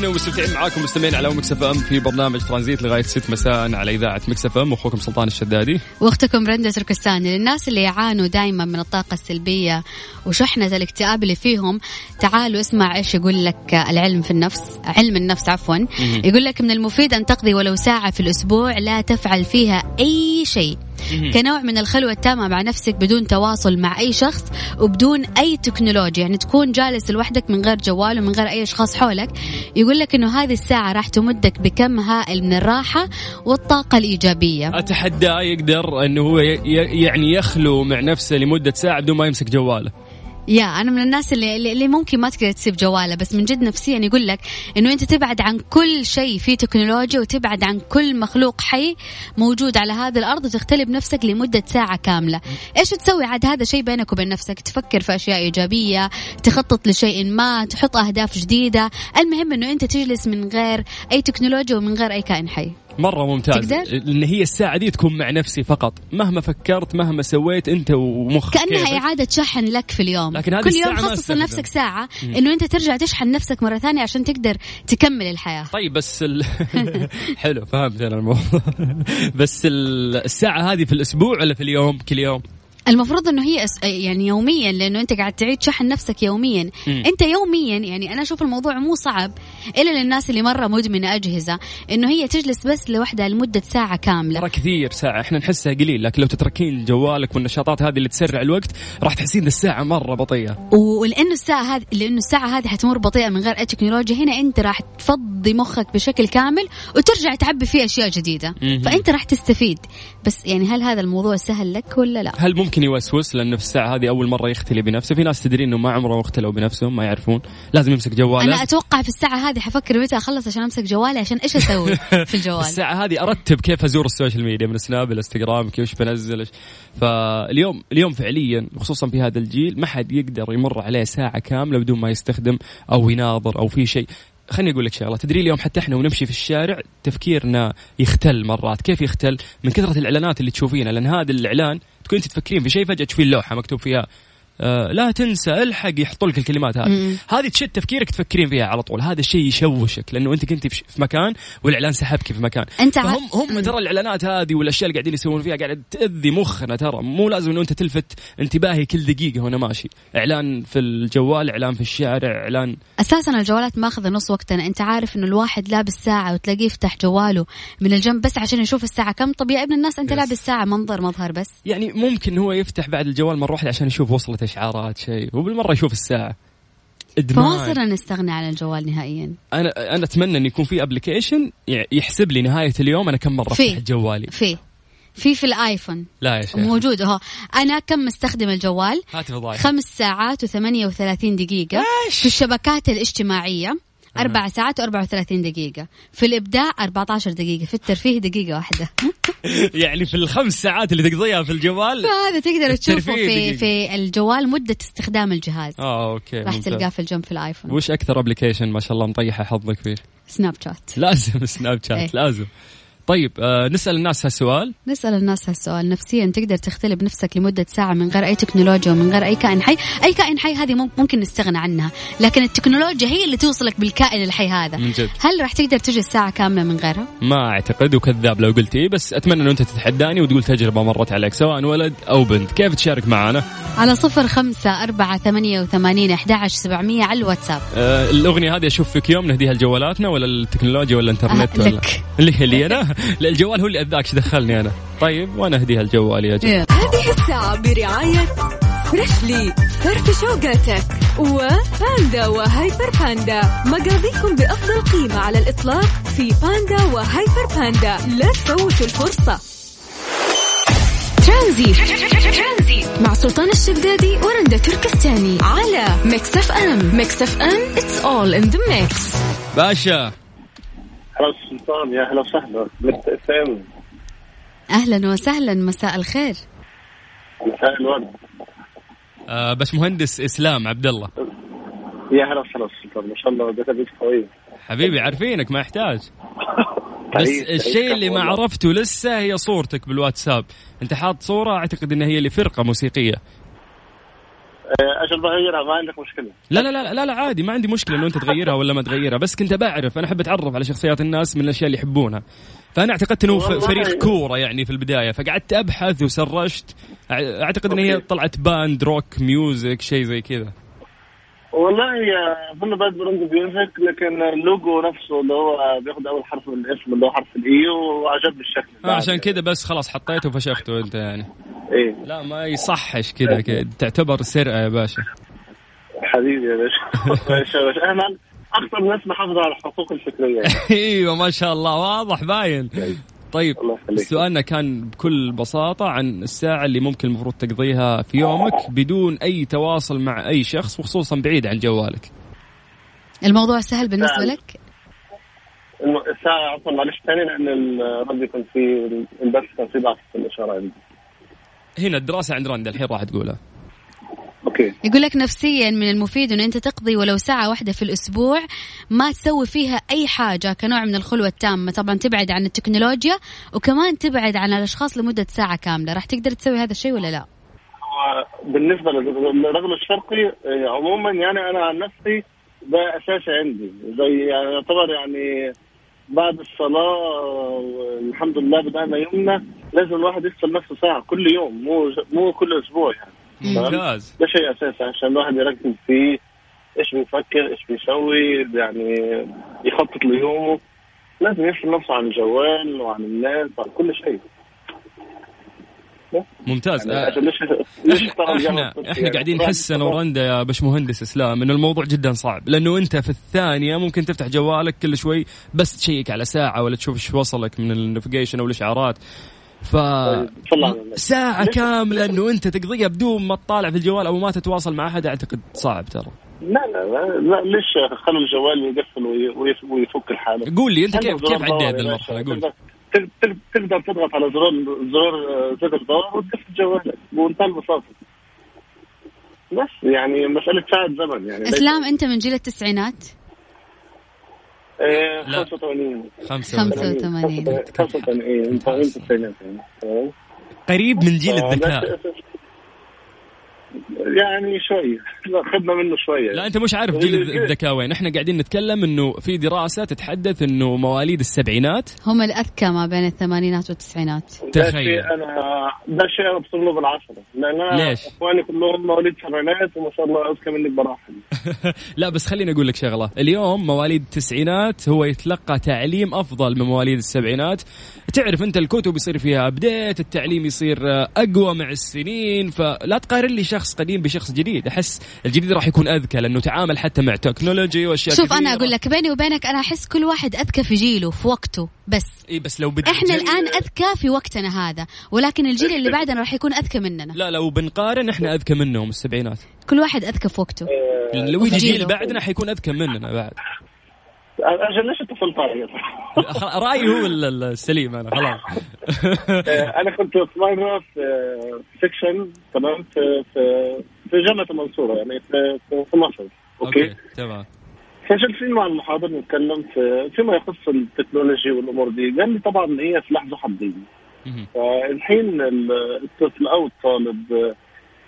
[0.01, 4.21] مستمرين ومستمتعين معاكم مستمعين على Mix FM في برنامج ترانزيت لغاية 6 مساء على إذاعة
[4.27, 4.71] Mix FM.
[4.71, 5.79] واخوكم سلطان الشدادي.
[6.01, 7.37] وأختكم رندا تركستاني.
[7.37, 9.83] للناس اللي يعانوا دائما من الطاقة السلبية
[10.25, 11.79] وشحنة الاكتئاب اللي فيهم
[12.19, 15.77] تعالوا اسمع إيش يقول لك العلم في النفس علم النفس عفوا.
[16.23, 20.77] يقول لك من المفيد أن تقضي ولو ساعة في الأسبوع لا تفعل فيها أي شيء.
[21.33, 24.43] كنوع من الخلوة التامة مع نفسك بدون تواصل مع أي شخص
[24.79, 26.21] وبدون أي تكنولوجيا.
[26.21, 29.29] يعني تكون جالس لوحدك من غير جوال ومن غير أي أشخاص حولك.
[29.75, 33.09] يقول لك أنه هذه الساعة راح تمدك بكم هائل من الراحة
[33.45, 34.71] والطاقة الإيجابية.
[34.73, 39.91] اتحداه يقدر إنه هو يعني يخلو مع نفسه لمدة ساعة بدون ما يمسك جواله.
[40.47, 43.99] يا أنا من الناس اللي اللي ممكن ما تقدر تسيب جواله بس من جد نفسيا
[43.99, 44.39] يقول لك
[44.77, 48.95] إنه أنت تبعد عن كل شيء فيه تكنولوجيا وتبعد عن كل مخلوق حي
[49.37, 52.41] موجود على هذه الأرض وتختلي بنفسك لمدة ساعة كاملة.
[52.77, 54.59] إيش تسوي؟ عاد هذا شيء بينك وبين نفسك.
[54.59, 56.09] تفكر في أشياء إيجابية
[56.43, 58.89] تخطط لشيء ما تحط أهداف جديدة.
[59.17, 62.71] المهم إنه أنت تجلس من غير أي تكنولوجيا ومن غير أي كائن حي.
[62.99, 63.69] مرة ممتاز.
[63.69, 65.93] تقدر؟ ان هي الساعة دي تكون مع نفسي فقط.
[66.11, 68.91] مهما فكرت مهما سويت أنت ومخك كأنها كيفك.
[68.93, 70.33] اعاده شحن لك في اليوم.
[70.37, 71.31] لكن هذه كل يوم خصص.
[71.31, 75.65] لنفسك ساعة إنه أنت ترجع تشحن نفسك مرة ثانية عشان تقدر تكمل الحياة.
[75.73, 76.43] طيب بس ال...
[77.37, 78.61] حلو فهمت أنا الموضوع.
[79.35, 82.41] بس ال- الساعة هذه في الأسبوع ولا في اليوم؟ كل يوم؟
[82.87, 83.83] المفروض إنه هي أس...
[83.83, 86.71] يعني يوميا لأنه أنت قاعد تعيد شحن نفسك يوميا.
[86.87, 87.03] مم.
[87.05, 89.31] أنت يوميا يعني أنا أشوف الموضوع مو صعب
[89.77, 91.59] إلا للناس اللي مرة مدمنة أجهزة
[91.91, 94.39] إنه هي تجلس بس لوحدها لمدة ساعة كاملة.
[94.39, 98.71] ترى كثير ساعة إحنا نحسها قليل لكن لو تتركين جوالك والنشاطات هذه اللي تسرع الوقت
[99.03, 100.69] راح تحسين الساعة مرة بطيئة.
[100.73, 104.79] ولأنه الساعة هذه لأنه الساعة هذه حتمر بطيئة من غير أي تكنولوجيا هنا أنت راح
[104.97, 108.55] تفضي مخك بشكل كامل وترجع تعبي فيه أشياء جديدة.
[108.61, 108.81] مهم.
[108.81, 109.79] فأنت راح تستفيد.
[110.25, 113.95] بس يعني هل هذا الموضوع سهل لك ولا لا؟ هل ممكن يوسوس لأنه في الساعة
[113.95, 115.15] هذه أول مرة يختلي بنفسه.
[115.15, 117.41] في ناس تدري أنه ما عمرهم اختلوا بنفسهم ما يعرفون.
[117.73, 118.53] لازم يمسك جواله.
[118.53, 122.33] أنا أتوقع في الساعة هذه حفكر متى أخلص عشان أمسك جوالي عشان إيش أسوي في
[122.37, 126.49] الجوال؟ الساعة هذه أرتب كيف أزور ال social media من سناب الانستغرام كيف بنزل إيش.
[127.01, 131.99] فاليوم اليوم فعليا خصوصا في هذا الجيل ما حد يقدر يمر عليه ساعة كاملة بدون
[131.99, 132.57] ما يستخدم
[132.91, 134.07] أو يناظر أو في شيء.
[134.49, 135.17] خليني أقول لك شغلة.
[135.17, 138.81] تدري اليوم حتى إحنا ونمشي في الشارع تفكيرنا يختل مرات.
[138.81, 142.85] كيف يختل؟ من كثرة الإعلانات اللي تشوفينها لأن هذا الإعلان تكون أنت تفكرين في شيء
[142.85, 144.07] فجأة تشوفين لوحة مكتوب فيها
[144.91, 147.17] لا تنسى الحق يحطوا لك الكلمات هذه.
[147.29, 149.01] هذه تشد تفكيرك تفكرين فيها على طول.
[149.01, 152.65] هذا الشيء يشوشك لأنه أنت كنت في مكان والإعلان سحبك في مكان.
[152.79, 156.75] أنت ع- فهم هم ترى الإعلانات هذه والأشياء اللي قاعدين يسوون فيها قاعدة تأذي مخنا
[156.75, 157.01] ترى.
[157.03, 159.89] مو لازم إنه أنت تلفت انتباهي كل دقيقة وأنا ماشي.
[160.15, 164.65] إعلان في الجوال إعلان في الشارع إعلان أساسا الجوالات ماخذه نص وقتنا.
[164.65, 167.45] أنت عارف إنه الواحد لابس ساعة وتلاقيه يفتح جواله
[167.81, 169.31] من الجنب بس عشان يشوف الساعة كم.
[169.31, 170.13] طب يا ابن الناس أنت.
[170.13, 171.49] لابس ساعة منظر مظهر بس.
[171.65, 175.29] يعني ممكن هو يفتح بعد الجوال مرة واحدة عشان يشوف وصلت إشعارات شيء.
[175.33, 176.35] وبالمره يشوف الساعة.
[177.17, 177.45] إدمان.
[177.45, 179.33] فما صرنا نستغني عن الجوال نهائيا.
[179.53, 181.51] أنا أنا أتمنى إن يكون في application
[181.91, 183.53] يحسب لي نهاية اليوم أنا كم مرة.
[183.53, 184.27] فتحت جوالي.
[184.27, 184.57] في.
[185.13, 186.05] في في الآيفون.
[186.21, 186.55] لا يا شيخ.
[186.55, 187.19] موجود اهو
[187.55, 193.77] أنا كم مستخدم الجوال؟ هات فضايح خمس ساعات و38 دقيقة في الشبكات الاجتماعية.
[194.17, 195.87] أربع ساعات و34 دقيقة.
[196.11, 197.65] في الإبداع 14 دقيقة.
[197.65, 198.89] في الترفيه دقيقة واحدة.
[199.83, 203.57] يعني في الخمس ساعات اللي تقضيها في الجوال؟ فهذا تقدر تشوفه في دقيقة.
[203.57, 205.73] في الجوال مدة استخدام الجهاز.
[205.79, 206.57] آه okay راح.
[206.57, 207.71] تلقاه في الجنب في الآيفون.
[207.71, 209.95] وش أكثر application ما شاء الله مطيحه حظك فيه؟
[210.27, 212.09] سناب شات لازم سناب شات إيه.
[212.13, 212.45] لازم.
[213.07, 214.73] طيب آه نسأل الناس هالسؤال.
[214.87, 215.89] نسأل الناس هالسؤال.
[215.89, 219.77] نفسيا تقدر تختلي بنفسك لمدة ساعة من غير أي تكنولوجيا ومن غير أي كائن حي.
[220.03, 221.91] أي كائن حي هذه مم- ممكن نستغنى عنها.
[222.19, 224.77] لكن التكنولوجيا هي اللي توصلك بالكائن الحي هذا.
[224.77, 225.09] من جد.
[225.19, 229.13] هل راح تقدر تجلس ساعة كاملة من غيرها؟ ما أعتقد وكذاب لو قلت إيه بس
[229.13, 232.51] أتمنى إنه أنت تتحداني وتقول تجربة مرت عليك سواء ولد أو بنت.
[232.51, 233.43] كيف تشارك معنا؟
[233.77, 237.61] على صفر خمسة أربعة ثمانية وثمانين أحد عشر سبعمية على الواتساب.
[237.75, 242.03] آه الأغنية هذه أشوف فيك يوم نهديها لجوالاتنا ولا التكنولوجيا ولا الإنترنت آه، ولا؟ لك.
[242.19, 242.90] اللي اللي أنا لا
[243.21, 246.67] الجوال هو اللي أذاك إيش دخلني أنا؟ طيب وأنا اهديها لجوالي يا جماعة.
[246.71, 248.25] هذه الساعة برعاية
[248.91, 249.53] Freshly
[249.83, 250.83] فرف شوقاتك
[251.19, 253.41] وباندا وهيبر باندا.
[253.65, 257.97] مقاضيكم بأفضل قيمة على الإطلاق في باندا وهيبر باندا.
[258.17, 259.39] لا تفوتوا الفرصة.
[261.27, 261.77] ترانزيت
[263.01, 266.95] مع سلطان الشدادي ورندا تركستاني على Mix FM.
[266.95, 269.15] Mix FM it's all in the mix.
[269.57, 270.11] باشا.
[271.49, 272.67] سلطان يا أهلا وسهلا.
[274.69, 276.35] أهلا وسهلا مساء الخير.
[277.47, 278.07] مساء الورد.
[279.29, 281.07] آه بس مهندس إسلام عبد الله
[282.11, 284.25] يا هلا وسهلا سلطان ما شاء الله داتابيس قوي
[284.67, 285.99] حبيبي عارفينك ما يحتاج.
[287.15, 288.21] بس تعيش- تعيش الشيء اللي ما.
[288.23, 290.45] عرفته لسه هي صورتك بالواتساب.
[290.81, 293.15] أنت حاط صورة أعتقد انها هي لفرقة موسيقية.
[294.79, 298.05] أجل بغيرها ما عندك مشكلة لا لا لا لا, لا عادي ما عندي مشكلة إنه
[298.07, 301.43] أنت تغيرها ولا ما تغيرها بس كنت بعرف أنا أحب أتعرف على شخصيات الناس من
[301.43, 302.23] الأشياء اللي يحبونها
[302.73, 303.39] فأنا اعتقدت إنه.
[303.39, 306.75] فريق كورة يعني في البداية فقعدت أبحث وسرشت
[307.11, 307.97] أعتقد إن هي.
[307.97, 310.53] طلعت band rock music شيء زي كذا
[311.53, 316.65] والله يا اظن باد band music لكن اللوجو نفسه اللي هو بياخذ أول حرف من
[316.65, 318.69] الاسم اللي هو حرف ال A وعجبني الشكل.
[318.85, 321.25] آه عشان كذا بس خلاص حطيته وفشخته أنت يعني.
[321.71, 321.95] إيه.
[322.05, 325.03] لا ما يصحش كذا كذا تعتبر سرقة يا باشا.
[326.03, 327.81] حبيبي يا باشا.
[327.89, 328.03] إحنا
[328.53, 330.41] أكثر ناس محافظه على الحقوق الفكرية.
[330.83, 331.75] إيوه ما شاء الله.
[331.79, 332.69] واضح باين.
[333.31, 333.55] طيب.
[333.95, 339.99] سؤالنا كان بكل بساطة عن الساعة اللي ممكن المفروض تقضيها في يومك بدون أي تواصل
[339.99, 342.11] مع أي شخص وخصوصا بعيد عن جوالك
[343.25, 344.23] الموضوع سهل بالنسبة.
[344.25, 344.59] لك
[346.17, 347.47] الساعة عفوا معلش ثاني لأن
[347.81, 348.59] الرد يكون في
[349.23, 350.71] البث كان في ضعف في الإشارة عندي
[351.79, 353.37] هنا الدراسة عند رندا الحين راح تقولها
[354.45, 354.73] أوكي.
[354.83, 358.39] يقول لك نفسيا من المفيد انه أنت تقضي ولو ساعة واحدة في الأسبوع
[358.89, 361.71] ما تسوي فيها أي حاجة كنوع من الخلوة التامة.
[361.71, 363.15] طبعا تبعد عن التكنولوجيا
[363.55, 365.93] وكمان تبعد عن الأشخاص لمدة ساعة كاملة.
[365.93, 367.25] راح تقدر تسوي هذا الشيء ولا لا؟
[368.43, 372.23] بالنسبة للرجل الشرقي آه، عموما يعني أنا عن نفسي
[372.61, 373.71] ده اساسي عندي.
[373.97, 375.53] زي يعني يعتبر يعني
[376.09, 377.59] بعد الصلاة
[377.99, 382.95] الحمد لله بدأنا يومنا لازم الواحد يفصل نفسه ساعة كل يوم مو مو كل أسبوع
[382.95, 384.15] يعني؟ ممتاز.
[384.19, 386.17] ده شيء أساسي عشان الواحد يركز فيه
[386.79, 388.95] إيش بيفكر إيش بيسوي يعني
[389.65, 390.59] يخطط ليومه.
[391.21, 394.19] لازم يفصل نفسه عن الجوال وعن الناس وعن كل شيء.
[396.47, 396.87] ممتاز.
[396.87, 397.43] يعني آه، ليش
[397.85, 402.49] ليش إحنا إحنا يعني؟ قاعدين نحس أنا ورندا يا باشمهندس إسلام إنه الموضوع جدا صعب
[402.49, 406.95] لأنه أنت في الثانية ممكن تفتح جوالك كل شوي بس تشيك على ساعة ولا تشوف
[406.95, 408.97] إيش وصلك من النافيجيشن أو الإشعارات.
[409.63, 410.29] ف طيب،.
[410.95, 415.05] ساعة كاملة إنه أنت تقضيها بدون ما تطالع في الجوال أو ما تتواصل مع أحد
[415.05, 416.11] أعتقد صعب ترى.
[416.41, 417.65] لا لا لا, لا ليش
[418.05, 422.23] خلوا الجوال يقفل وي- ويف- ويفك الحالة قول لي أنت كيف كيف عديت يا المرحلة.
[422.25, 422.41] قول
[423.53, 424.51] تقدر- تضغط على زرار
[424.91, 427.83] زرار زر الباور وتقفل جوالك بمنتهى البساطة
[429.51, 433.05] بس يعني مسألة ساعة زمن يعني أسلام أنت من جيل التسعينات.
[435.25, 436.81] 85 خمسة خمسة.
[436.81, 437.63] 85.
[437.77, 440.11] 85 إيه، انت انت التسعينات يعني تمام؟
[440.69, 441.99] قريب من جيل آه، الذكاء
[444.17, 446.31] يعني شوي لا خدنا منه شوية.
[446.31, 450.75] لا أنت مش عارف جيل الذكاء وين إحنا قاعدين نتكلم إنه في دراسة تتحدث إنه
[450.75, 451.89] مواليد السبعينات.
[452.07, 454.31] هم الأذكى ما بين الثمانينات والتسعينات.
[454.53, 454.99] تخيل.
[454.99, 457.15] أنا ده شيء أنا بصير له بالعشرة.
[457.35, 461.13] لأن أنا ليش؟ إخواني كلهم مواليد سبعينات وما شاء الله أذكى مني بمراحل
[462.01, 463.09] لا بس خليني أقول لك شغلة.
[463.17, 467.61] اليوم مواليد التسعينات هو يتلقى تعليم أفضل من مواليد السبعينات.
[468.13, 470.77] تعرف أنت الكتب يصير فيها update التعليم يصير
[471.17, 474.67] أقوى مع السنين فلا تقارن لي شخص قديم بشخص جديد.
[474.67, 478.33] أحس الجديد راح يكون أذكى لأنه تعامل حتى مع technology وأشياء شوف.
[478.33, 482.05] أنا أقول لك بيني وبينك أنا أحس كل واحد أذكى في جيله في وقته بس.
[482.29, 486.33] إي بس لو بدي إحنا الآن أذكى في وقتنا هذا ولكن الجيل اللي بعدنا راح
[486.33, 487.13] يكون أذكى مننا.
[487.15, 489.39] لا لو بنقارن إحنا أذكى منهم السبعينات.
[489.69, 490.65] كل واحد أذكى في وقته.
[491.13, 491.57] لو يجي.
[491.57, 493.31] جيل بعدنا حيكون أذكى مننا بعد.
[494.39, 495.67] أجل ليش اتصلت علي؟
[496.67, 498.39] رأيي هو ال- ال- السليم أنا خلاص.
[499.47, 501.01] آه، أنا كنت في مره في
[501.81, 503.75] section تمام في في
[504.09, 506.23] في جامعه المنصورة يعني في في- في مصر
[506.61, 507.45] okay؟ تمام.
[508.09, 512.11] فجالسين مع المحاضر نتكلم في فيما يخص ال technology والأمور دي.
[512.21, 513.85] قال لي طبعا هي سلاح ذو حدين.
[514.55, 515.71] فالحين ال-
[516.03, 517.55] الطفل أو الطالب آه،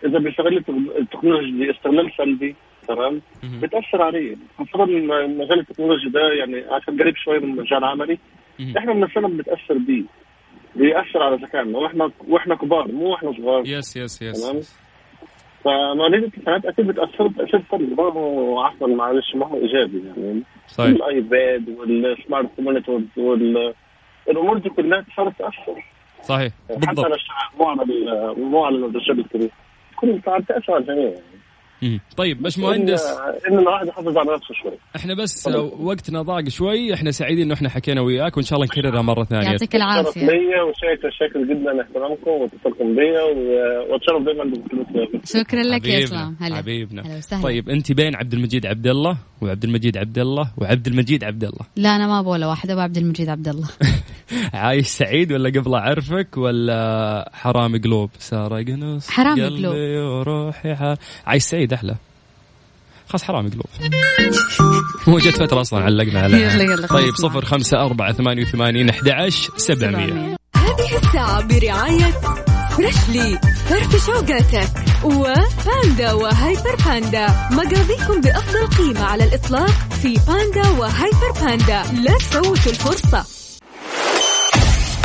[0.08, 2.56] إذا بيستغل التك- التكنولوجي دي استغلال سلبي
[2.88, 3.22] تمام.
[3.44, 8.18] بتأثر عليه خاصة مجال التكنولوجي ده يعني عشان قريب شوية من مجال عملي.
[8.60, 8.78] مهم.
[8.78, 10.04] إحنا من نفسنا بنتأثر بيه.
[10.76, 11.78] بيأثر على ذكائنا.
[11.78, 13.64] وإحنا وإحنا كبار مو وإحنا صغار.
[13.66, 14.62] yes yes yes تمام؟
[15.64, 20.44] فمواليد التسعينات أكيد بتاثر تاثير سلبي هو عفوا معلش ما هو إيجابي يعني.
[20.68, 20.90] صحيح.
[20.90, 23.74] ال iPad وال smart monitors وال
[24.30, 25.84] الأمور دي كلها صارت تأثر.
[26.22, 26.52] صحيح.
[26.70, 27.06] حتى بالضبط.
[27.06, 27.86] على الشعب مو على
[28.38, 29.50] مو على الشعب الكبير
[29.96, 31.04] كل صار تأثر على الجميع.
[31.04, 31.22] يعني.
[31.84, 32.00] مم.
[32.18, 34.72] طيب باش مهندس إن- ان الواحد يحافظ على نفسه شوي.
[34.96, 35.48] إحنا بس
[35.80, 39.46] وقتنا ضاق شوي إحنا سعيدين إنه إحنا حكينا وياك وإن شاء الله نكررها مرة ثانية.
[39.48, 43.22] يعطيك شرف العافيه ليا وشاكر شاكر جدا احترامكم واتصالكم بيا
[43.92, 46.36] وأتشرف دائما بكلمتكم شكرا لك يا إسلام.
[46.42, 46.56] هلا.
[46.56, 47.02] حبيبنا.
[47.02, 47.44] هلا وسهلا.
[47.44, 51.66] طيب أنت بين عبد المجيد عبد الله وعبد المجيد عبد الله وعبد المجيد عبد الله.
[51.76, 53.70] لا أنا ما أبغى ولا واحد ابو عبد المجيد عبد الله.
[54.54, 59.76] عايش سعيد ولا قبل أعرفك ولا حرامي قلوب؟ سارق نص قلبي قلوب.
[59.76, 60.96] وروحي.
[61.26, 61.73] عايش سعيد.
[61.74, 61.96] أحلى
[63.10, 63.66] خلاص حرامي قلوب
[65.08, 67.16] مو جت فترة أصلا علقنا عليها يلا يلا خلاص طيب.
[67.16, 70.36] صفر خمسة أربعة ثمانية وثمانين أحد عشر سبعمية.
[70.56, 72.12] هذه الساعة برعاية
[72.78, 74.70] فريشلي فرفش أوقاتك
[75.04, 83.26] وباندا وهايبر باندا مقاضيكم بأفضل قيمة على الإطلاق في باندا وهايبر باندا لا تفوتوا الفرصة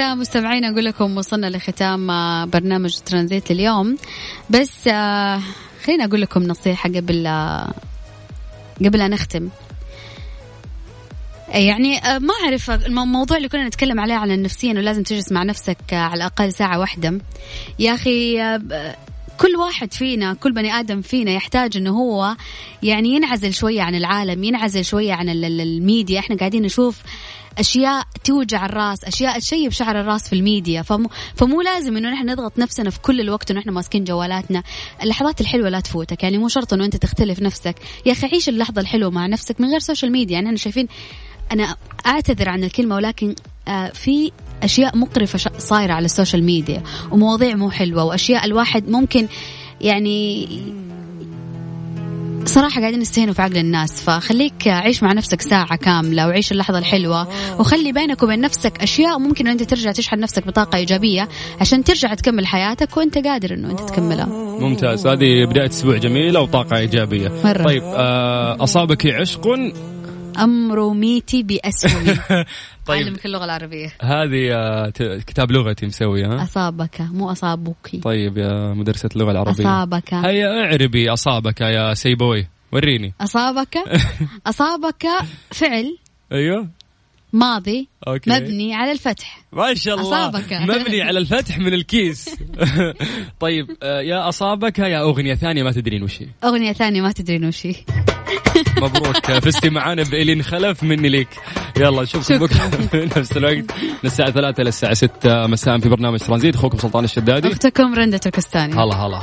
[0.00, 3.96] كذا مستمعين أقول لكم وصلنا لختام آه، برنامج ترانزيت لليوم
[4.50, 5.40] بس آه،
[5.84, 7.74] خليني أقول لكم نصيحة قبل آه،
[8.84, 9.48] قبل أن نختم
[11.48, 15.42] يعني آه، ما الم- الموضوع اللي كنا نتكلم عليه على النفسية إنه لازم تجلس مع
[15.42, 17.18] نفسك على الأقل ساعة واحدة.
[17.78, 18.94] يا ب-
[19.38, 22.36] كل واحد فينا كل بني آدم فينا يحتاج إنه هو
[22.82, 26.18] يعني ينعزل شوية عن العالم ينعزل شوية عن ال- ال- الميديا.
[26.18, 27.02] إحنا قاعدين نشوف
[27.58, 30.82] أشياء توجع الرأس أشياء تشيب شعر الرأس في الميديا.
[30.82, 34.62] فمو, فمو لازم إنه نحن نضغط نفسنا في كل الوقت ونحن ماسكين جوالاتنا.
[35.02, 37.74] اللحظات الحلوة لا تفوتك يعني مو شرط إنه أنت تختلف نفسك.
[38.06, 40.88] يا أخي عيش اللحظة الحلوة مع نفسك من غير social media يعني إحنا شايفين
[41.52, 43.34] أنا أعتذر عن الكلمة ولكن
[43.68, 44.32] آه في
[44.62, 49.28] أشياء مقرفة صايرة على ال social media ومواضيع مو حلوة وأشياء الواحد ممكن
[49.80, 50.48] يعني
[52.44, 57.28] صراحة قاعدين يستهينوا في عقل الناس فخليك عيش مع نفسك ساعة كاملة وعيش اللحظة الحلوة
[57.60, 61.28] وخلي بينك وبين نفسك أشياء ممكن أنت ترجع تشحن نفسك بطاقة إيجابية
[61.60, 64.26] عشان ترجع تكمل حياتك وأنت قادر أنه أنت تكملها.
[64.60, 65.06] ممتاز.
[65.06, 67.32] هذه بداية أسبوع جميلة وطاقة إيجابية.
[67.44, 67.64] مرة.
[67.64, 69.46] طيب آه أصابك عشق؟
[70.38, 72.18] أمر ميتي بأسهمي
[72.90, 73.06] طيب.
[73.06, 73.92] علمك اللغة العربية.
[74.02, 74.90] هذه آه
[75.26, 78.00] كتاب لغتي مسوي ها؟ أصابك مو أصابك.
[78.02, 79.52] طيب يا مدرسة اللغة العربية.
[79.52, 80.14] أصابك.
[80.14, 83.14] هيا اعربي أصابك يا سيبوي وريني.
[83.20, 83.76] أصابك؟
[84.50, 85.06] أصابك
[85.50, 85.98] فعل.
[86.32, 86.68] أيوه.
[87.32, 88.30] ماضي أوكي.
[88.30, 89.40] مبني على الفتح.
[89.52, 90.28] ما شاء الله.
[90.28, 90.52] أصابك.
[90.70, 92.36] مبني على الفتح من الكيس.
[93.40, 96.28] طيب آه، يا أصابك يا أغنية ثانية ما تدرين وش هي.
[96.44, 97.74] أغنية ثانية ما تدرين وش هي.
[98.82, 99.32] مبروك.
[99.32, 101.28] فزتي معانا بإلين خلف مني ليك.
[101.76, 102.70] يلا نشوفكم بكرة
[103.18, 103.54] نفس الوقت.
[103.80, 107.52] من الساعة 3 إلى الساعة 6 مساء في برنامج ترانزيت أخوكم سلطان الشدادي.
[107.52, 108.72] أختكم رندة تركستاني.
[108.74, 109.18] هلا هلا.